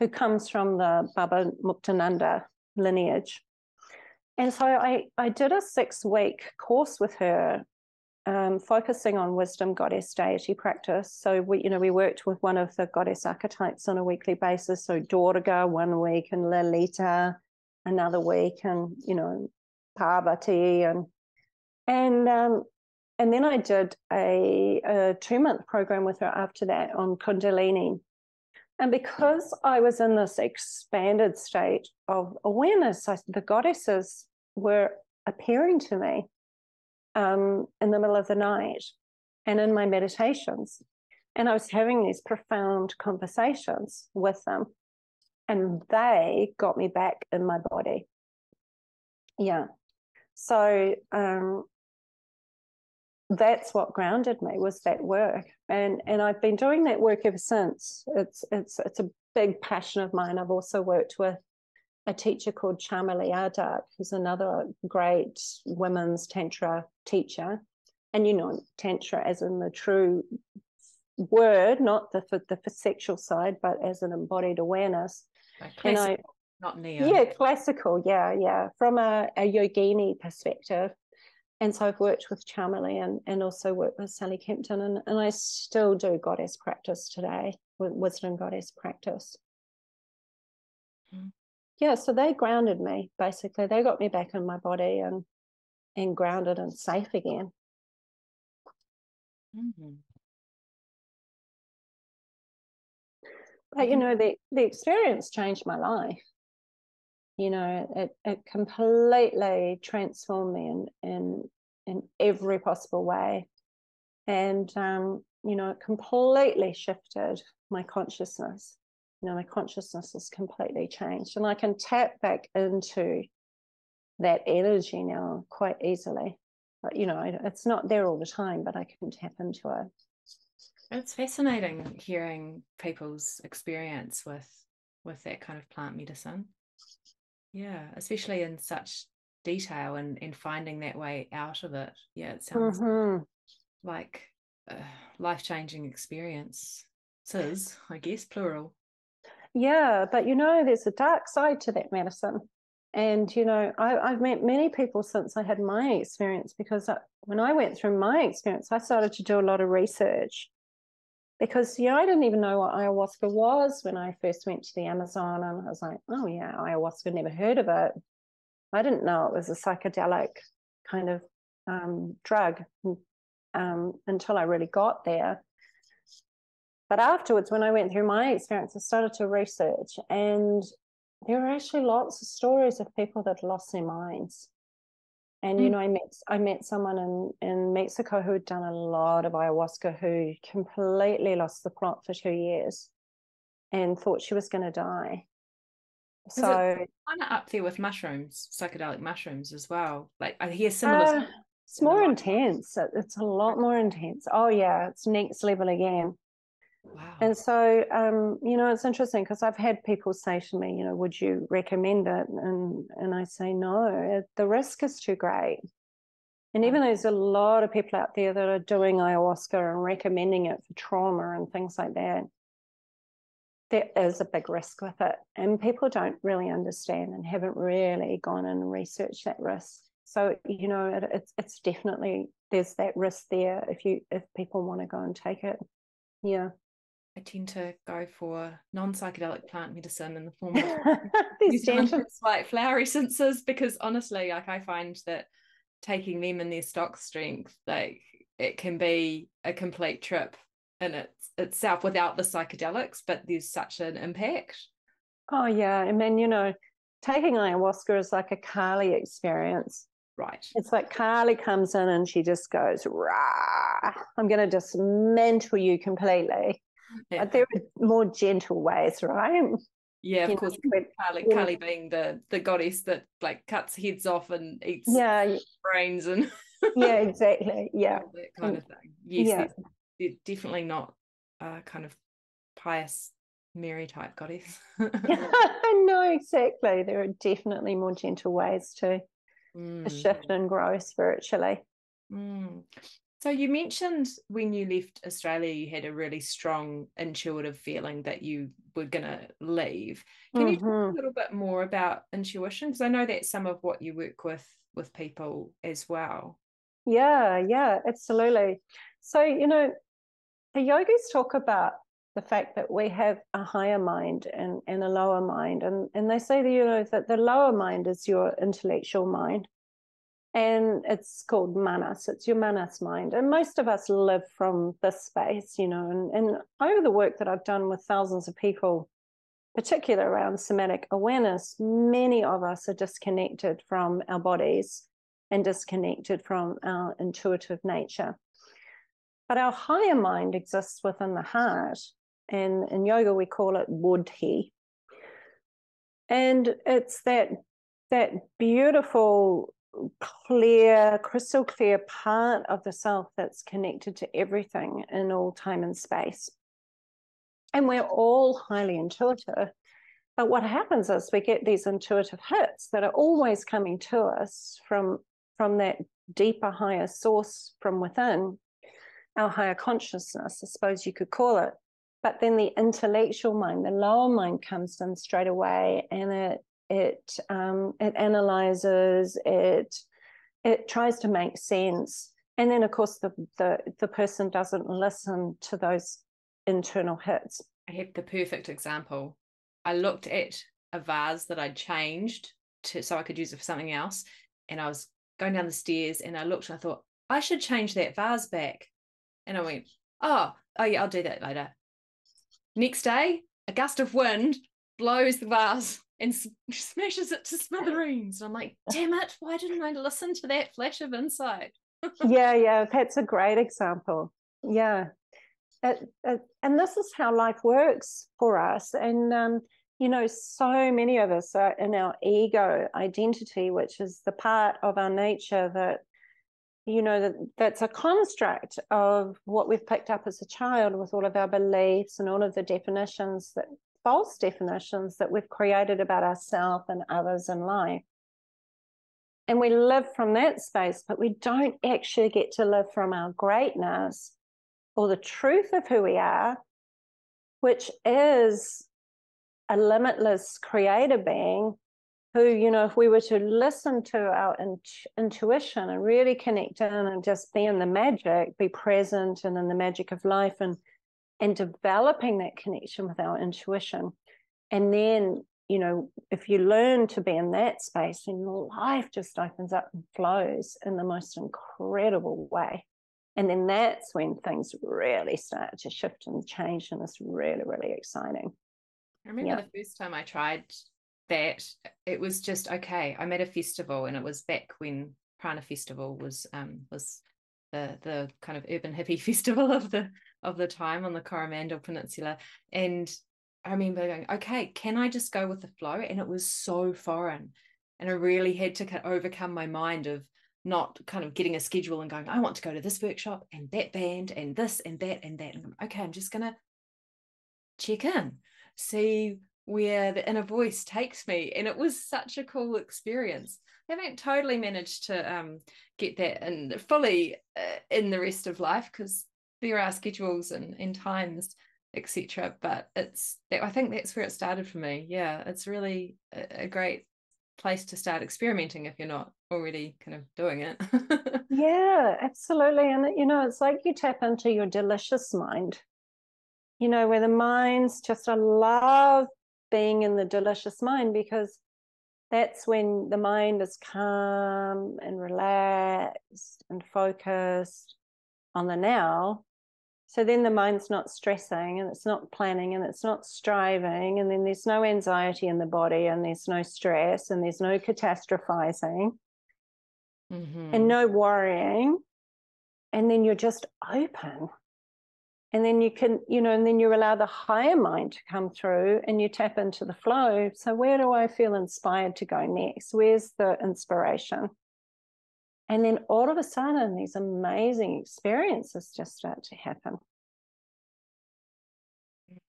[0.00, 2.44] who comes from the Baba Muktananda
[2.76, 3.42] lineage.
[4.38, 7.64] And so I, I did a six week course with her,
[8.26, 11.12] um, focusing on wisdom goddess deity practice.
[11.12, 14.34] So we, you know, we worked with one of the goddess archetypes on a weekly
[14.34, 14.84] basis.
[14.84, 17.36] So Durga one week and Lalita
[17.84, 19.48] another week and you know
[19.96, 21.06] Parvati and
[21.86, 22.64] and um,
[23.18, 28.00] and then I did a, a two month program with her after that on Kundalini.
[28.80, 34.90] And because I was in this expanded state of awareness, I, the goddesses were
[35.26, 36.24] appearing to me
[37.14, 38.82] um, in the middle of the night
[39.46, 40.82] and in my meditations.
[41.36, 44.66] And I was having these profound conversations with them
[45.48, 48.06] and they got me back in my body.
[49.38, 49.66] Yeah.
[50.34, 51.64] So um,
[53.30, 57.38] that's what grounded me was that work, and and I've been doing that work ever
[57.38, 58.04] since.
[58.16, 60.38] It's it's it's a big passion of mine.
[60.38, 61.36] I've also worked with
[62.06, 67.62] a teacher called Chameli Ardagh, who's another great women's tantra teacher,
[68.12, 70.24] and you know tantra as in the true
[71.16, 75.24] word, not the the sexual side, but as an embodied awareness.
[75.84, 76.18] And I,
[76.60, 77.06] not neo.
[77.06, 78.02] Yeah, classical.
[78.04, 78.68] Yeah, yeah.
[78.78, 80.90] From a, a yogini perspective.
[81.60, 85.18] And so I've worked with Chameli and, and also worked with Sally Kempton, and, and
[85.18, 89.36] I still do goddess practice today, wisdom goddess practice.
[91.14, 91.30] Mm.
[91.80, 93.66] Yeah, so they grounded me basically.
[93.66, 95.24] They got me back in my body and
[95.96, 97.52] and grounded and safe again.
[99.56, 99.92] Mm-hmm.
[103.74, 106.22] But you know, the the experience changed my life.
[107.36, 111.50] You know, it it completely transformed me in in
[111.86, 113.46] in every possible way,
[114.26, 118.76] and um, you know, it completely shifted my consciousness.
[119.20, 123.24] You know, my consciousness has completely changed, and I can tap back into
[124.20, 126.38] that energy now quite easily.
[126.82, 129.90] But you know, it's not there all the time, but I can tap into it.
[130.90, 134.48] It's fascinating hearing people's experience with
[135.04, 136.46] with that kind of plant medicine.
[137.52, 139.04] Yeah, especially in such
[139.44, 141.92] detail and and finding that way out of it.
[142.14, 143.22] Yeah, it sounds mm-hmm.
[143.82, 144.22] like
[144.68, 144.76] a
[145.18, 146.84] life changing experience.
[147.24, 148.74] Says, I guess, plural.
[149.54, 152.40] Yeah, but you know, there's a dark side to that medicine.
[152.94, 156.98] And, you know, I, have met many people since I had my experience because I,
[157.22, 160.48] when I went through my experience, I started to do a lot of research
[161.40, 164.74] because you know I didn't even know what ayahuasca was when I first went to
[164.76, 167.92] the Amazon, and I was like, oh yeah, ayahuasca, never heard of it.
[168.72, 170.30] I didn't know it was a psychedelic
[170.90, 171.22] kind of
[171.66, 172.62] um, drug
[173.54, 175.42] um, until I really got there.
[176.88, 180.62] but afterwards, when I went through my experience, I started to research, and
[181.26, 184.48] there were actually lots of stories of people that lost their minds.
[185.44, 185.72] And you mm.
[185.72, 189.32] know, I met I met someone in in Mexico who had done a lot of
[189.32, 192.88] ayahuasca who completely lost the plot for two years,
[193.70, 195.26] and thought she was going to die.
[196.30, 200.10] So kind of up there with mushrooms, psychedelic mushrooms as well.
[200.18, 201.18] Like I hear similar.
[201.18, 201.26] Uh,
[201.66, 202.78] it's more intense.
[202.94, 204.26] It's a lot more intense.
[204.32, 206.16] Oh yeah, it's next level again.
[206.84, 207.18] Wow.
[207.20, 210.84] And so, um, you know, it's interesting because I've had people say to me, you
[210.84, 212.28] know, would you recommend it?
[212.28, 215.60] And and I say no, the risk is too great.
[216.54, 219.82] And even though there's a lot of people out there that are doing ayahuasca and
[219.84, 222.24] recommending it for trauma and things like that,
[223.70, 225.16] there is a big risk with it.
[225.36, 229.82] And people don't really understand and haven't really gone and researched that risk.
[230.04, 234.62] So, you know, it, it's it's definitely there's that risk there if you if people
[234.64, 235.58] want to go and take it.
[236.22, 236.50] Yeah.
[237.16, 240.98] I tend to go for non-psychedelic plant medicine in the form of
[241.40, 241.68] these
[242.22, 245.26] like flower essences because honestly, like I find that
[245.82, 248.00] taking them in their stock strength, like
[248.38, 250.36] it can be a complete trip
[250.80, 254.56] in its itself without the psychedelics, but there's such an impact.
[255.30, 256.52] Oh yeah, I mean, you know,
[257.02, 259.86] taking ayahuasca is like a Kali experience.
[260.16, 260.44] Right.
[260.54, 265.78] It's like Kali comes in and she just goes, Rah, I'm going to dismantle you
[265.78, 266.62] completely.
[267.10, 267.20] Yeah.
[267.20, 269.42] But there are more gentle ways, right?
[270.02, 270.56] Yeah, of you course.
[270.64, 271.34] Know, Kali, yeah.
[271.34, 275.36] Kali being the the goddess that like cuts heads off and eats yeah.
[275.62, 276.30] brains and
[276.76, 277.70] yeah, exactly.
[277.72, 278.92] Yeah, that kind of thing.
[279.06, 279.36] Yes, yeah.
[279.36, 279.54] they're,
[279.98, 280.94] they're definitely not
[281.40, 281.96] uh, kind of
[282.56, 283.12] pious
[283.54, 284.58] Mary type goddess.
[284.78, 286.82] no, exactly.
[286.82, 289.00] There are definitely more gentle ways to,
[289.56, 290.02] mm.
[290.02, 291.62] shift and grow spiritually.
[292.12, 292.62] Mm.
[293.24, 298.20] So you mentioned when you left Australia, you had a really strong intuitive feeling that
[298.20, 300.04] you were going to leave.
[300.36, 300.50] Can mm-hmm.
[300.52, 300.96] you talk a mm-hmm.
[300.96, 302.68] little bit more about intuition?
[302.68, 306.38] Because I know that's some of what you work with with people as well.
[306.84, 308.60] Yeah, yeah, absolutely.
[309.00, 309.72] So you know,
[310.52, 311.72] the yogis talk about
[312.14, 316.10] the fact that we have a higher mind and, and a lower mind, and and
[316.10, 319.48] they say that you know that the lower mind is your intellectual mind,
[320.34, 323.14] and it's called manas it's your manas mind.
[323.14, 327.18] And most of us live from this space you know and, and over the work
[327.18, 328.88] that i've done with thousands of people
[329.54, 334.84] particularly around somatic awareness many of us are disconnected from our bodies
[335.30, 338.16] and disconnected from our intuitive nature.
[339.28, 341.78] But our higher mind exists within the heart
[342.28, 344.52] and in yoga we call it buddhi
[346.08, 347.30] and it's that
[347.90, 349.52] that beautiful
[350.26, 355.76] clear, crystal clear part of the self that's connected to everything in all time and
[355.76, 356.30] space.
[357.52, 359.50] And we're all highly intuitive.
[360.16, 364.60] But what happens is we get these intuitive hits that are always coming to us
[364.66, 364.98] from,
[365.36, 365.78] from that
[366.12, 368.38] deeper, higher source from within,
[369.16, 371.50] our higher consciousness, I suppose you could call it.
[372.02, 377.18] But then the intellectual mind, the lower mind comes in straight away and it it
[377.28, 379.74] um, it analyzes it
[380.44, 382.10] it tries to make sense.
[382.36, 385.98] And then of course the, the the person doesn't listen to those
[386.46, 387.40] internal hits.
[387.68, 389.16] I have the perfect example.
[389.64, 390.36] I looked at
[390.74, 392.32] a vase that i'd changed
[392.64, 394.04] to so i could use it for something else
[394.48, 394.88] and i was
[395.20, 398.26] going down the stairs and i looked and i thought i should change that vase
[398.26, 398.66] back.
[399.26, 399.68] And i went
[400.02, 401.48] oh oh yeah i'll do that later.
[402.56, 404.36] Next day a gust of wind
[404.76, 406.14] blows the vase and
[406.50, 408.20] smashes it to smithereens.
[408.20, 411.52] And I'm like, damn it, why didn't I listen to that flash of insight?
[412.06, 414.12] yeah, yeah, that's a great example.
[414.42, 414.88] Yeah.
[415.62, 418.74] It, it, and this is how life works for us.
[418.74, 419.40] And, um,
[419.78, 424.56] you know, so many of us are in our ego identity, which is the part
[424.62, 425.80] of our nature that,
[426.66, 430.92] you know, that, that's a construct of what we've picked up as a child with
[430.92, 433.46] all of our beliefs and all of the definitions that
[433.84, 437.82] false definitions that we've created about ourselves and others in life.
[439.28, 443.12] And we live from that space, but we don't actually get to live from our
[443.12, 444.12] greatness
[444.76, 446.36] or the truth of who we are,
[447.40, 448.66] which is
[449.48, 451.54] a limitless creator being
[452.14, 454.60] who, you know, if we were to listen to our in-
[454.96, 459.48] intuition and really connect in and just be in the magic, be present and in
[459.48, 460.56] the magic of life and
[461.20, 463.92] and developing that connection with our intuition.
[464.50, 469.18] And then, you know, if you learn to be in that space, then life just
[469.18, 472.64] opens up and flows in the most incredible way.
[473.16, 477.72] And then that's when things really start to shift and change, and it's really, really
[477.72, 478.32] exciting.
[479.06, 479.40] I remember yeah.
[479.40, 480.44] the first time I tried
[481.10, 481.44] that,
[481.86, 482.96] it was just okay.
[482.98, 487.00] I'm at a festival, and it was back when Prana Festival was um was
[487.52, 489.90] the the kind of urban hippie festival of the
[490.24, 492.18] of the time on the Coromandel Peninsula,
[492.52, 492.90] and
[493.44, 495.74] I remember going, okay, can I just go with the flow?
[495.74, 497.30] And it was so foreign,
[497.78, 500.04] and I really had to overcome my mind of
[500.44, 503.26] not kind of getting a schedule and going, I want to go to this workshop
[503.32, 505.34] and that band and this and that and that.
[505.34, 506.36] And I'm, okay, I'm just gonna
[507.58, 508.12] check in,
[508.56, 511.32] see where the inner voice takes me.
[511.34, 513.38] And it was such a cool experience.
[513.68, 515.38] I haven't totally managed to um,
[515.78, 519.06] get that and fully uh, in the rest of life because
[519.52, 521.36] are schedules and, and times,
[521.74, 522.34] etc.
[522.40, 524.86] But it's I think that's where it started for me.
[524.88, 526.86] Yeah, it's really a, a great
[527.36, 530.60] place to start experimenting if you're not already kind of doing it.
[531.30, 532.70] yeah, absolutely.
[532.70, 535.58] And you know, it's like you tap into your delicious mind.
[536.58, 539.08] You know, where the mind's just I love
[539.50, 541.38] being in the delicious mind because
[542.10, 547.74] that's when the mind is calm and relaxed and focused
[548.34, 549.24] on the now
[549.94, 554.00] so then the mind's not stressing and it's not planning and it's not striving.
[554.00, 557.60] And then there's no anxiety in the body and there's no stress and there's no
[557.60, 558.90] catastrophizing
[560.12, 560.50] mm-hmm.
[560.52, 561.78] and no worrying.
[562.72, 564.30] And then you're just open.
[565.32, 568.30] And then you can, you know, and then you allow the higher mind to come
[568.30, 570.28] through and you tap into the flow.
[570.34, 572.74] So, where do I feel inspired to go next?
[572.74, 574.30] Where's the inspiration?
[575.48, 579.78] And then all of a sudden, these amazing experiences just start to happen.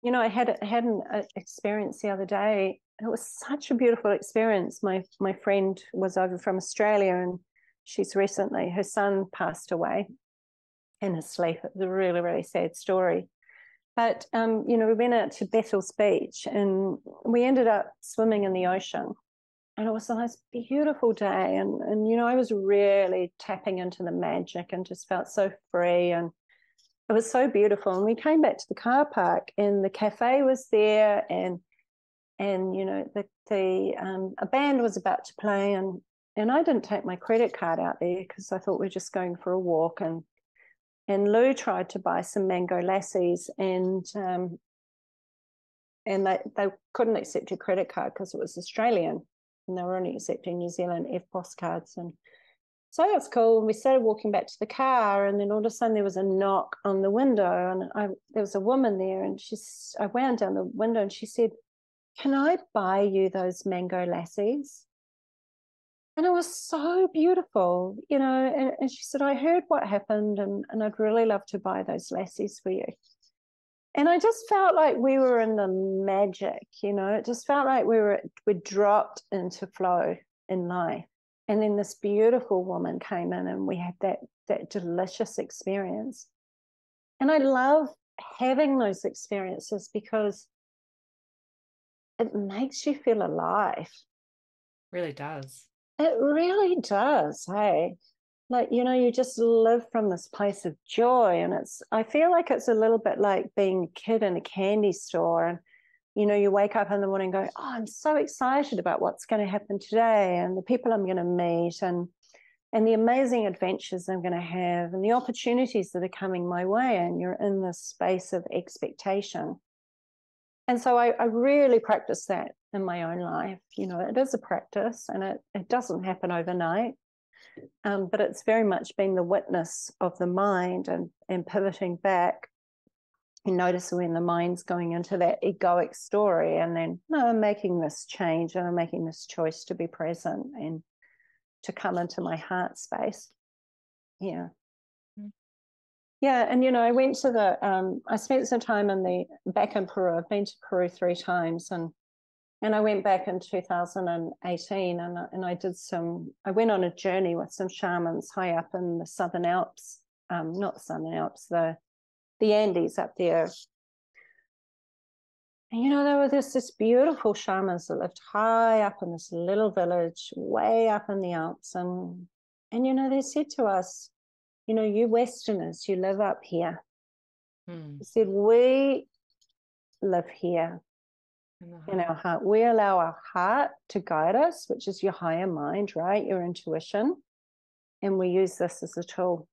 [0.03, 1.01] You know, I had had an
[1.35, 2.79] experience the other day.
[3.01, 4.83] It was such a beautiful experience.
[4.83, 7.39] My my friend was over from Australia, and
[7.83, 10.07] she's recently her son passed away
[11.01, 11.57] in his sleep.
[11.63, 13.29] It was a really really sad story.
[13.95, 18.43] But um, you know, we went out to Bethells Beach, and we ended up swimming
[18.43, 19.15] in the ocean
[19.77, 23.77] and it was the most beautiful day and and you know i was really tapping
[23.77, 26.31] into the magic and just felt so free and
[27.09, 27.93] it was so beautiful.
[27.93, 31.59] And we came back to the car park and the cafe was there and
[32.39, 36.01] and you know the the um, a band was about to play and
[36.35, 39.13] and I didn't take my credit card out there because I thought we are just
[39.13, 40.23] going for a walk and
[41.07, 44.59] and Lou tried to buy some mango lassis and um,
[46.05, 49.25] and they they couldn't accept your credit card because it was Australian
[49.67, 51.93] and they were only accepting New Zealand EFTPOS cards.
[51.97, 52.13] And
[52.89, 53.65] so that's cool.
[53.65, 56.17] We started walking back to the car, and then all of a sudden there was
[56.17, 60.07] a knock on the window, and I, there was a woman there, and she's I
[60.07, 61.51] wound down the window, and she said,
[62.17, 64.85] "Can I buy you those mango lassis?"
[66.15, 68.51] And it was so beautiful, you know.
[68.57, 71.83] And, and she said, "I heard what happened, and, and I'd really love to buy
[71.83, 72.85] those lassis for you."
[73.95, 77.65] And I just felt like we were in the magic, you know, it just felt
[77.65, 80.15] like we were we dropped into flow
[80.49, 81.05] in life.
[81.47, 86.27] And then this beautiful woman came in and we had that that delicious experience.
[87.19, 87.87] And I love
[88.39, 90.47] having those experiences because
[92.19, 93.89] it makes you feel alive.
[94.91, 95.65] Really does.
[95.99, 97.45] It really does.
[97.47, 97.95] Hey,
[98.49, 102.31] like you know you just live from this place of joy and it's i feel
[102.31, 105.59] like it's a little bit like being a kid in a candy store and
[106.15, 109.01] you know you wake up in the morning and go oh i'm so excited about
[109.01, 112.07] what's going to happen today and the people i'm going to meet and
[112.73, 116.65] and the amazing adventures i'm going to have and the opportunities that are coming my
[116.65, 119.57] way and you're in this space of expectation.
[120.69, 123.59] And so I, I really practice that in my own life.
[123.77, 126.95] You know it is a practice and it, it doesn't happen overnight
[127.83, 132.47] um, but it's very much being the witness of the mind and, and pivoting back
[133.45, 137.79] and notice when the mind's going into that egoic story and then no i'm making
[137.79, 140.83] this change and i'm making this choice to be present and
[141.63, 143.29] to come into my heart space.
[144.19, 144.49] Yeah.
[145.19, 145.31] Mm.
[146.21, 149.25] yeah and you know i went to the um, i spent some time in the
[149.51, 150.17] back in peru.
[150.17, 151.91] I've been to peru three times and
[152.61, 156.95] and I went back in 2018 and, and I did some, I went on a
[156.95, 159.99] journey with some shamans high up in the Southern Alps,
[160.31, 161.77] um, not the Southern Alps, the,
[162.39, 163.47] the Andes up there.
[165.71, 169.29] And you know, there were this, this beautiful shamans that lived high up in this
[169.31, 171.75] little village, way up in the Alps.
[171.75, 172.27] And,
[172.71, 174.09] and you know, they said to us,
[174.65, 176.83] you know, you Westerners, you live up here.
[177.67, 177.99] Hmm.
[177.99, 179.07] They said, we
[180.01, 180.81] live here
[181.87, 182.43] in our heart.
[182.43, 186.25] We allow our heart to guide us, which is your higher mind, right?
[186.25, 187.15] Your intuition.
[188.01, 189.47] And we use this as a tool.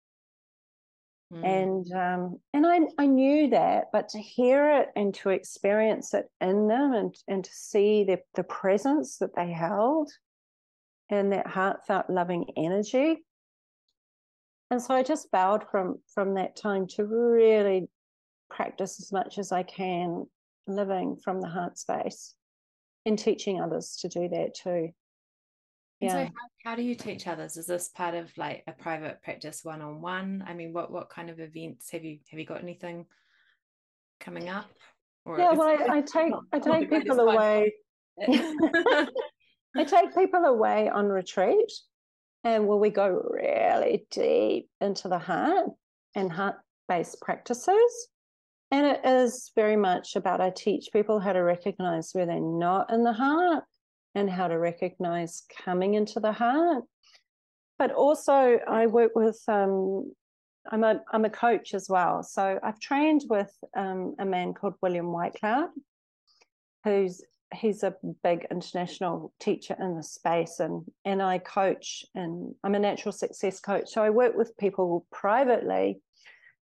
[1.32, 1.44] Mm.
[1.44, 6.26] And um, and I I knew that, but to hear it and to experience it
[6.40, 10.10] in them and and to see the the presence that they held
[11.08, 13.24] and that heartfelt loving energy.
[14.70, 17.88] And so I just vowed from from that time to really
[18.50, 20.26] practice as much as I can
[20.66, 22.34] living from the heart space
[23.06, 24.90] and teaching others to do that too.
[26.00, 26.12] Yeah.
[26.12, 27.56] so how, how do you teach others?
[27.56, 30.44] Is this part of like a private practice one on one?
[30.46, 33.06] I mean, what what kind of events have you have you got anything
[34.20, 34.70] coming up?
[35.24, 37.72] Or yeah, well, I, I take I take people away.
[39.76, 41.72] I take people away on retreat,
[42.42, 45.70] and where we go really deep into the heart
[46.14, 46.56] and heart
[46.88, 48.08] based practices.
[48.74, 52.92] And it is very much about I teach people how to recognize where they're not
[52.92, 53.62] in the heart
[54.16, 56.82] and how to recognize coming into the heart.
[57.78, 60.12] But also, I work with, um,
[60.72, 62.24] I'm, a, I'm a coach as well.
[62.24, 65.68] So I've trained with um, a man called William Whitecloud,
[66.82, 67.22] who's
[67.54, 67.94] he's a
[68.24, 73.60] big international teacher in the space and and I coach and I'm a natural success
[73.60, 76.00] coach so I work with people privately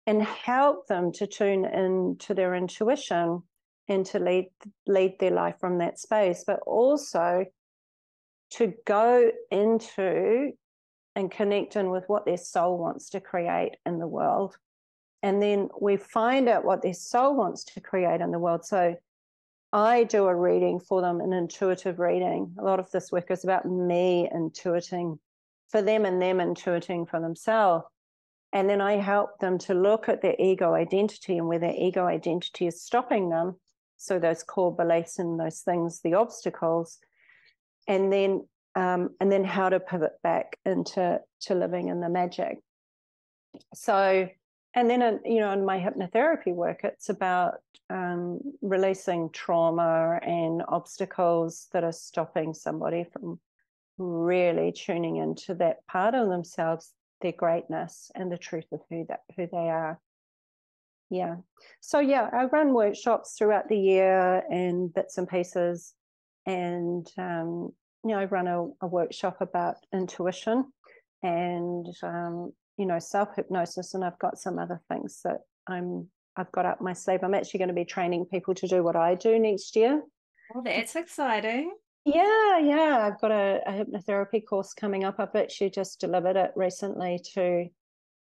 [0.08, 3.44] and help them to tune in to their intuition
[3.88, 4.48] and to lead
[4.88, 7.46] lead their life from that space but also
[8.50, 10.52] to go into
[11.16, 14.58] and connect in with what their soul wants to create in the world
[15.24, 18.96] and then we find out what their soul wants to create in the world so
[19.74, 22.54] I do a reading for them, an intuitive reading.
[22.60, 25.18] A lot of this work is about me intuiting
[25.70, 27.86] for them and them intuiting for themselves.
[28.54, 32.06] And then I help them to look at their ego identity and where their ego
[32.06, 33.56] identity is stopping them.
[33.98, 36.98] So those core beliefs and those things, the obstacles,
[37.88, 42.60] and then um, and then how to pivot back into to living in the magic.
[43.74, 44.30] So,
[44.74, 47.56] and then you know, in my hypnotherapy work, it's about
[47.90, 53.40] um, releasing trauma and obstacles that are stopping somebody from
[53.98, 59.22] really tuning into that part of themselves their greatness and the truth of who that
[59.36, 60.00] who they are.
[61.10, 61.36] Yeah.
[61.82, 65.94] So yeah, I run workshops throughout the year and bits and pieces,
[66.46, 70.72] and um, you know, I run a, a workshop about intuition
[71.24, 76.52] and um, you know self hypnosis, and I've got some other things that I'm I've
[76.52, 77.20] got up my sleeve.
[77.24, 80.02] I'm actually going to be training people to do what I do next year.
[80.56, 81.74] Oh, that's exciting.
[82.06, 83.08] Yeah, yeah.
[83.08, 85.20] I've got a, a, hypnotherapy course coming up.
[85.20, 87.68] I've actually just delivered it recently to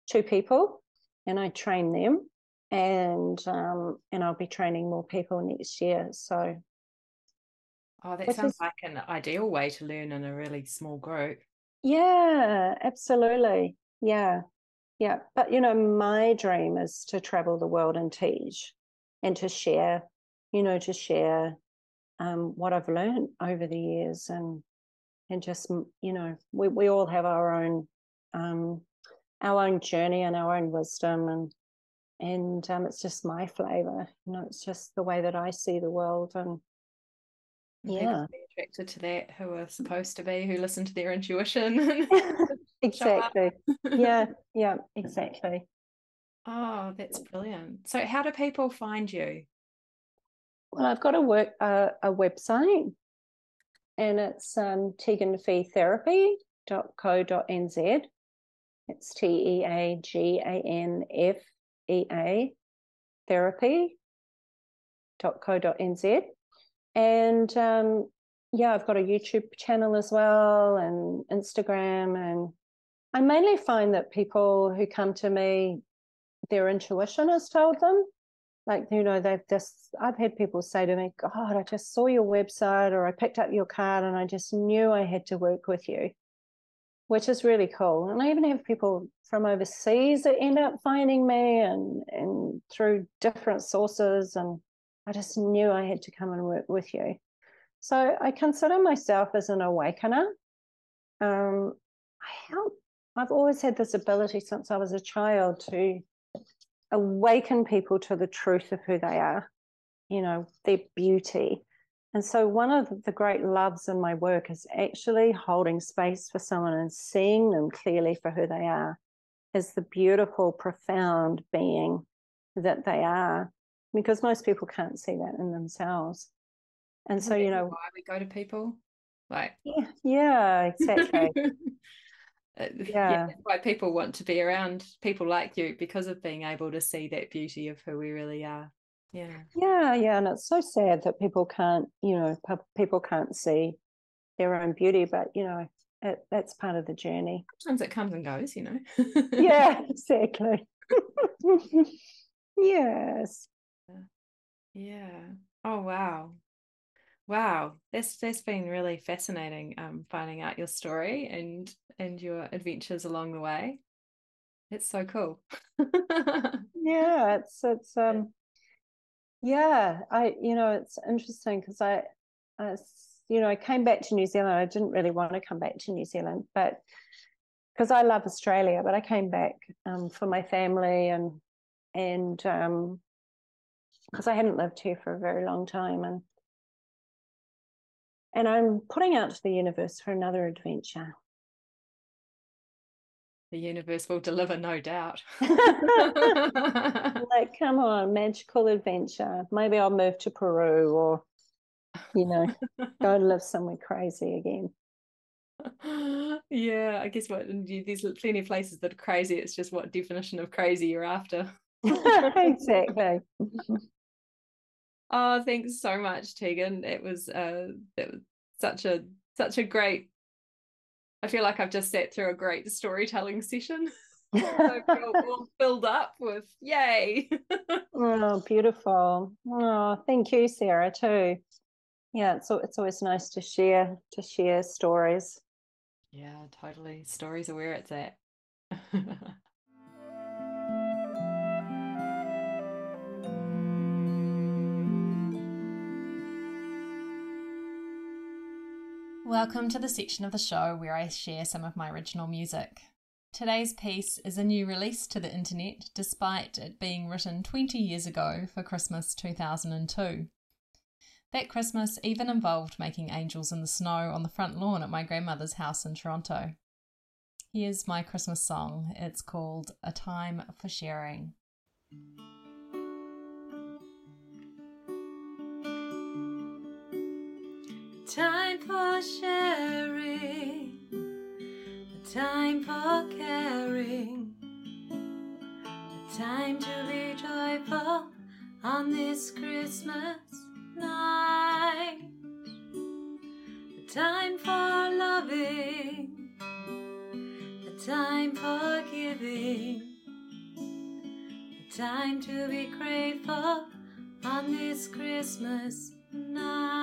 [0.10, 0.82] two people,
[1.28, 2.28] and I train them,
[2.72, 6.08] and um, and I'll be training more people next year.
[6.12, 6.56] So,
[8.04, 11.38] oh, that sounds is, like an ideal way to learn in a really small group.
[11.84, 13.78] Yeah, absolutely.
[14.02, 14.42] Yeah,
[14.98, 15.20] yeah.
[15.36, 18.74] But you know, my dream is to travel the world and teach,
[19.22, 20.02] and to share.
[20.52, 21.58] You know, to share
[22.20, 24.64] um, what I've learned over the years and
[25.30, 25.70] and just
[26.02, 27.88] you know we, we all have our own
[28.34, 28.82] um,
[29.42, 31.52] our own journey and our own wisdom and
[32.20, 35.80] and um, it's just my flavor you know it's just the way that I see
[35.80, 36.60] the world and
[37.84, 38.26] yeah.
[38.58, 42.08] Attracted to that who are supposed to be who listen to their intuition
[42.82, 43.52] exactly.
[43.90, 45.66] Yeah yeah exactly.
[46.46, 47.88] Oh that's brilliant.
[47.88, 49.44] So how do people find you
[50.78, 52.94] well, I've got a work uh, a website,
[53.98, 58.02] and it's um, teaganfeatherapy.co.nz.
[58.88, 61.38] It's T E A G A N F
[61.90, 62.54] E A
[63.28, 66.22] therapy.co.nz.
[66.96, 68.10] And um,
[68.54, 72.16] yeah, I've got a YouTube channel as well and Instagram.
[72.16, 72.54] And
[73.14, 75.82] I mainly find that people who come to me,
[76.52, 78.06] their intuition has told them
[78.68, 82.06] like you know they've just i've had people say to me god i just saw
[82.06, 85.38] your website or i picked up your card and i just knew i had to
[85.38, 86.12] work with you
[87.08, 88.10] which is really cool.
[88.10, 93.08] And i even have people from overseas that end up finding me and and through
[93.20, 94.60] different sources and
[95.06, 97.16] i just knew i had to come and work with you.
[97.80, 100.28] So i consider myself as an awakener.
[101.20, 101.74] Um,
[102.22, 102.74] i help
[103.16, 106.00] i've always had this ability since i was a child to
[106.92, 109.50] awaken people to the truth of who they are,
[110.10, 111.62] you know, their beauty.
[112.14, 116.40] And so, one of the great loves in my work is actually holding space for
[116.40, 118.98] someone and seeing them clearly for who they are
[119.54, 122.06] as the beautiful, profound being
[122.56, 123.52] that they are,
[123.94, 126.30] because most people can't see that in themselves.
[127.10, 128.78] And so, you know, why we go to people,
[129.30, 131.32] like, yeah, yeah exactly.
[132.60, 132.86] uh, yeah.
[133.12, 133.26] yeah.
[133.28, 136.82] that's why people want to be around people like you because of being able to
[136.82, 138.72] see that beauty of who we really are.
[139.14, 139.38] Yeah.
[139.56, 142.38] Yeah yeah and it's so sad that people can't you know
[142.76, 143.74] people can't see
[144.38, 145.68] their own beauty but you know
[146.02, 147.46] it, that's part of the journey.
[147.60, 148.80] Sometimes it comes and goes you know.
[149.32, 150.66] Yeah exactly.
[152.60, 153.50] Yes.
[154.74, 155.12] Yeah.
[155.64, 156.32] Oh wow
[157.28, 163.06] wow that's that's been really fascinating um finding out your story and and your adventures
[163.06, 163.80] along the way.
[164.70, 165.42] It's so cool.
[166.88, 168.32] Yeah it's it's um
[169.42, 172.04] yeah i you know it's interesting because I,
[172.58, 172.76] I
[173.28, 174.56] you know i came back to new zealand.
[174.56, 176.80] I didn't really want to come back to new zealand but
[177.74, 179.56] because i love australia but i came back
[179.86, 181.42] um, for my family and
[181.94, 183.00] and um
[184.12, 186.22] because i hadn't lived here for a very long time and
[188.38, 191.16] and i'm putting out to the universe for another adventure
[193.52, 195.22] the universe will deliver, no doubt.
[195.40, 195.50] like,
[197.58, 199.46] come on, magical adventure.
[199.52, 201.24] Maybe I'll move to Peru or,
[202.14, 202.48] you know,
[203.02, 204.70] go and live somewhere crazy again.
[206.50, 209.36] Yeah, I guess what there's plenty of places that are crazy.
[209.38, 211.50] It's just what definition of crazy you're after.
[211.86, 213.22] exactly.
[215.10, 216.84] Oh, thanks so much, Teagan.
[216.84, 218.22] It was uh, it was
[218.60, 219.04] such a
[219.38, 220.10] such a great
[221.24, 223.90] I feel like I've just sat through a great storytelling session.
[224.38, 227.30] so all filled up with yay.
[227.96, 229.32] oh, beautiful.
[229.50, 231.38] Oh, thank you, Sarah, too.
[232.14, 235.40] Yeah, it's it's always nice to share to share stories.
[236.12, 237.06] Yeah, totally.
[237.06, 238.18] Stories are where it's at.
[249.28, 252.80] Welcome to the section of the show where I share some of my original music.
[253.34, 258.06] Today's piece is a new release to the internet despite it being written 20 years
[258.06, 260.28] ago for Christmas 2002.
[261.34, 265.04] That Christmas even involved making angels in the snow on the front lawn at my
[265.04, 266.54] grandmother's house in Toronto.
[267.52, 268.94] Here's my Christmas song.
[268.96, 271.34] It's called A Time for Sharing.
[278.18, 284.34] Time for sharing, a time for caring,
[284.90, 288.08] a time to be joyful
[288.64, 290.18] on this Christmas
[290.76, 292.00] night,
[293.78, 296.32] a time for loving,
[297.68, 299.94] a time for giving,
[300.58, 303.68] a time to be grateful
[304.26, 306.77] on this Christmas night.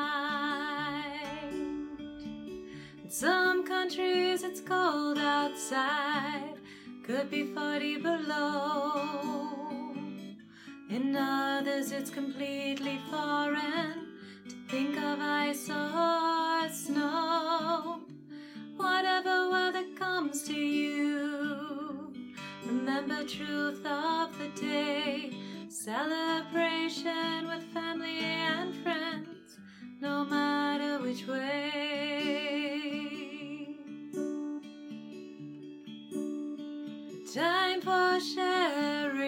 [3.14, 6.56] Some countries it's cold outside,
[7.06, 9.92] could be 40 below.
[10.90, 14.08] In others it's completely foreign
[14.48, 18.00] to think of ice or snow.
[18.76, 22.12] Whatever weather comes to you,
[22.66, 25.30] remember truth of the day.
[25.68, 29.56] Celebration with family and friends,
[30.00, 32.43] no matter which way.
[37.34, 39.18] Time for sharing,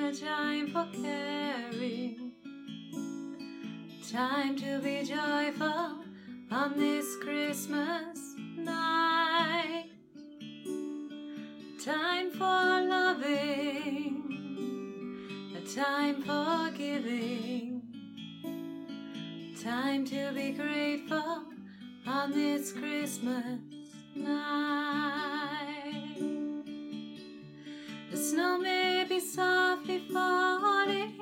[0.00, 2.30] a time for caring,
[4.12, 6.04] time to be joyful
[6.52, 9.90] on this Christmas night,
[11.84, 14.22] time for loving,
[15.56, 17.82] a time for giving,
[19.60, 21.42] time to be grateful
[22.06, 23.58] on this Christmas
[24.14, 25.69] night.
[28.10, 31.12] The snow may be softly falling,